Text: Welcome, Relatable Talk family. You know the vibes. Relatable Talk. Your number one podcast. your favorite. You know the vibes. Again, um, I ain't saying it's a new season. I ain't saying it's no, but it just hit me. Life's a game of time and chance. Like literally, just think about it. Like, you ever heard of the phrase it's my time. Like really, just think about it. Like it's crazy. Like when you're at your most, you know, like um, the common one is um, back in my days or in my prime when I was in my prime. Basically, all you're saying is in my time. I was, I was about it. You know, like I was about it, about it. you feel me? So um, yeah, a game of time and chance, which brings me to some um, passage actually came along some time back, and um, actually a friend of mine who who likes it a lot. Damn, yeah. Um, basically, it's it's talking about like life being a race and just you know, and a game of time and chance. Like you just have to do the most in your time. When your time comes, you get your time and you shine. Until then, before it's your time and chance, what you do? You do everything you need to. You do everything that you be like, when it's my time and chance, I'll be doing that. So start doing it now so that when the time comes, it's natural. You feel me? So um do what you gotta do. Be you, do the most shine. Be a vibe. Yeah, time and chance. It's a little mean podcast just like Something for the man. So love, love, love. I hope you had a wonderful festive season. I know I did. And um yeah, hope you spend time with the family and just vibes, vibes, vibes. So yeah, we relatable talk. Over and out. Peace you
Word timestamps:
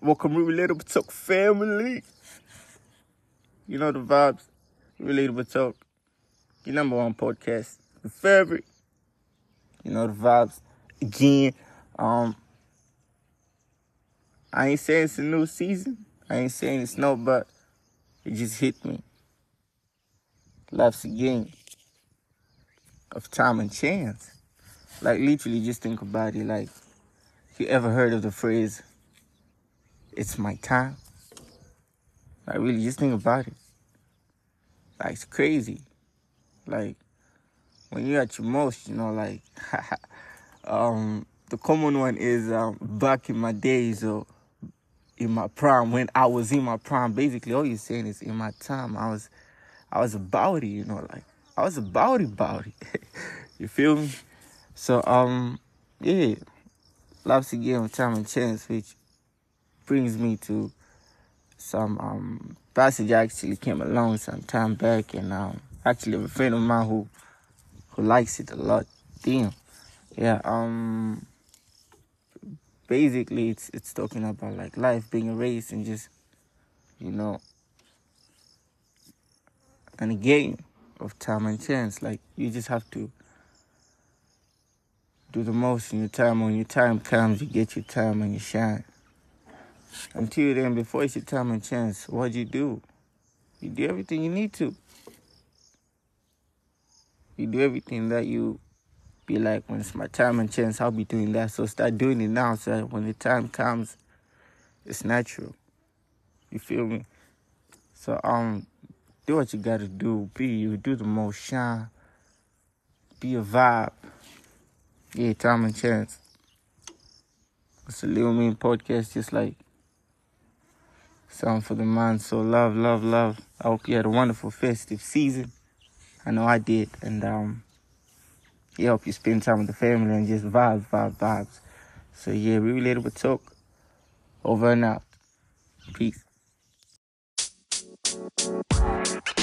Welcome, 0.00 0.34
Relatable 0.34 0.92
Talk 0.92 1.12
family. 1.12 2.02
You 3.68 3.78
know 3.78 3.92
the 3.92 4.00
vibes. 4.00 4.42
Relatable 5.00 5.52
Talk. 5.52 5.76
Your 6.64 6.74
number 6.74 6.96
one 6.96 7.14
podcast. 7.14 7.78
your 8.02 8.10
favorite. 8.10 8.64
You 9.84 9.92
know 9.92 10.08
the 10.08 10.12
vibes. 10.12 10.60
Again, 11.00 11.54
um, 11.96 12.34
I 14.52 14.70
ain't 14.70 14.80
saying 14.80 15.04
it's 15.04 15.18
a 15.18 15.22
new 15.22 15.46
season. 15.46 16.04
I 16.28 16.38
ain't 16.38 16.50
saying 16.50 16.80
it's 16.80 16.98
no, 16.98 17.14
but 17.14 17.46
it 18.24 18.32
just 18.32 18.58
hit 18.58 18.84
me. 18.84 19.04
Life's 20.70 21.04
a 21.04 21.08
game 21.08 21.50
of 23.12 23.30
time 23.30 23.60
and 23.60 23.72
chance. 23.72 24.30
Like 25.02 25.20
literally, 25.20 25.64
just 25.64 25.82
think 25.82 26.02
about 26.02 26.34
it. 26.34 26.46
Like, 26.46 26.68
you 27.58 27.66
ever 27.66 27.90
heard 27.90 28.12
of 28.12 28.22
the 28.22 28.30
phrase 28.30 28.82
it's 30.12 30.38
my 30.38 30.54
time. 30.56 30.96
Like 32.46 32.58
really, 32.58 32.82
just 32.82 32.98
think 32.98 33.14
about 33.14 33.46
it. 33.46 33.54
Like 34.98 35.12
it's 35.12 35.24
crazy. 35.24 35.80
Like 36.66 36.96
when 37.90 38.06
you're 38.06 38.22
at 38.22 38.38
your 38.38 38.46
most, 38.46 38.88
you 38.88 38.94
know, 38.96 39.12
like 39.12 39.42
um, 40.64 41.26
the 41.48 41.56
common 41.58 41.98
one 41.98 42.16
is 42.16 42.50
um, 42.50 42.78
back 42.80 43.28
in 43.28 43.36
my 43.36 43.52
days 43.52 44.04
or 44.04 44.26
in 45.18 45.30
my 45.30 45.48
prime 45.48 45.92
when 45.92 46.08
I 46.14 46.26
was 46.26 46.52
in 46.52 46.62
my 46.62 46.76
prime. 46.76 47.12
Basically, 47.12 47.52
all 47.52 47.66
you're 47.66 47.78
saying 47.78 48.06
is 48.06 48.22
in 48.22 48.34
my 48.36 48.52
time. 48.60 48.96
I 48.96 49.10
was, 49.10 49.28
I 49.92 50.00
was 50.00 50.14
about 50.14 50.62
it. 50.62 50.68
You 50.68 50.84
know, 50.84 51.06
like 51.12 51.24
I 51.56 51.62
was 51.62 51.76
about 51.76 52.20
it, 52.20 52.32
about 52.32 52.66
it. 52.66 53.02
you 53.58 53.68
feel 53.68 53.96
me? 53.96 54.10
So 54.74 55.02
um, 55.06 55.58
yeah, 56.00 56.34
a 57.26 57.56
game 57.56 57.82
of 57.82 57.92
time 57.92 58.14
and 58.14 58.26
chance, 58.26 58.68
which 58.68 58.96
brings 59.86 60.16
me 60.16 60.36
to 60.36 60.70
some 61.58 61.98
um, 61.98 62.56
passage 62.74 63.10
actually 63.10 63.56
came 63.56 63.82
along 63.82 64.16
some 64.18 64.42
time 64.42 64.74
back, 64.74 65.14
and 65.14 65.32
um, 65.32 65.60
actually 65.84 66.22
a 66.22 66.28
friend 66.28 66.54
of 66.54 66.60
mine 66.60 66.86
who 66.86 67.08
who 67.90 68.02
likes 68.02 68.40
it 68.40 68.50
a 68.50 68.56
lot. 68.56 68.86
Damn, 69.22 69.52
yeah. 70.16 70.40
Um, 70.44 71.26
basically, 72.86 73.50
it's 73.50 73.70
it's 73.74 73.92
talking 73.92 74.24
about 74.24 74.56
like 74.56 74.76
life 74.76 75.10
being 75.10 75.28
a 75.28 75.34
race 75.34 75.72
and 75.72 75.84
just 75.84 76.08
you 77.00 77.10
know, 77.10 77.40
and 80.00 80.10
a 80.10 80.14
game 80.14 80.58
of 80.98 81.16
time 81.18 81.46
and 81.46 81.60
chance. 81.60 82.02
Like 82.02 82.20
you 82.36 82.50
just 82.50 82.68
have 82.68 82.90
to 82.90 83.10
do 85.32 85.42
the 85.44 85.52
most 85.52 85.92
in 85.92 86.00
your 86.00 86.08
time. 86.08 86.40
When 86.40 86.56
your 86.56 86.64
time 86.64 86.98
comes, 86.98 87.40
you 87.40 87.46
get 87.46 87.76
your 87.76 87.84
time 87.84 88.22
and 88.22 88.32
you 88.32 88.40
shine. 88.40 88.84
Until 90.14 90.54
then, 90.54 90.74
before 90.74 91.04
it's 91.04 91.14
your 91.14 91.24
time 91.24 91.50
and 91.50 91.62
chance, 91.62 92.08
what 92.08 92.32
you 92.32 92.44
do? 92.44 92.80
You 93.60 93.68
do 93.68 93.86
everything 93.86 94.24
you 94.24 94.30
need 94.30 94.52
to. 94.54 94.74
You 97.36 97.46
do 97.46 97.60
everything 97.60 98.08
that 98.08 98.26
you 98.26 98.58
be 99.26 99.38
like, 99.38 99.64
when 99.68 99.80
it's 99.80 99.94
my 99.94 100.06
time 100.08 100.40
and 100.40 100.50
chance, 100.50 100.80
I'll 100.80 100.90
be 100.90 101.04
doing 101.04 101.32
that. 101.32 101.50
So 101.52 101.66
start 101.66 101.96
doing 101.96 102.20
it 102.20 102.28
now 102.28 102.54
so 102.56 102.76
that 102.76 102.90
when 102.90 103.06
the 103.06 103.12
time 103.12 103.48
comes, 103.48 103.96
it's 104.84 105.04
natural. 105.04 105.54
You 106.50 106.58
feel 106.58 106.86
me? 106.86 107.04
So 107.94 108.18
um 108.24 108.66
do 109.30 109.36
what 109.36 109.52
you 109.52 109.60
gotta 109.60 109.86
do. 109.86 110.28
Be 110.34 110.48
you, 110.48 110.76
do 110.76 110.96
the 110.96 111.04
most 111.04 111.40
shine. 111.40 111.88
Be 113.20 113.36
a 113.36 113.40
vibe. 113.40 113.92
Yeah, 115.14 115.34
time 115.34 115.64
and 115.66 115.76
chance. 115.76 116.18
It's 117.86 118.02
a 118.02 118.08
little 118.08 118.32
mean 118.32 118.56
podcast 118.56 119.12
just 119.12 119.32
like 119.32 119.54
Something 121.28 121.60
for 121.60 121.74
the 121.76 121.84
man. 121.84 122.18
So 122.18 122.40
love, 122.40 122.74
love, 122.74 123.04
love. 123.04 123.40
I 123.60 123.68
hope 123.68 123.86
you 123.86 123.94
had 123.94 124.04
a 124.04 124.10
wonderful 124.10 124.50
festive 124.50 125.00
season. 125.00 125.52
I 126.26 126.32
know 126.32 126.44
I 126.44 126.58
did. 126.58 126.90
And 127.00 127.22
um 127.24 127.62
yeah, 128.76 128.88
hope 128.90 129.06
you 129.06 129.12
spend 129.12 129.44
time 129.44 129.58
with 129.58 129.68
the 129.68 129.74
family 129.74 130.12
and 130.12 130.26
just 130.26 130.44
vibes, 130.44 130.86
vibes, 130.90 131.16
vibes. 131.18 131.60
So 132.14 132.32
yeah, 132.32 132.58
we 132.58 132.72
relatable 132.72 133.14
talk. 133.14 133.54
Over 134.44 134.72
and 134.72 134.84
out. 134.84 135.04
Peace 135.94 136.24
you 138.80 139.39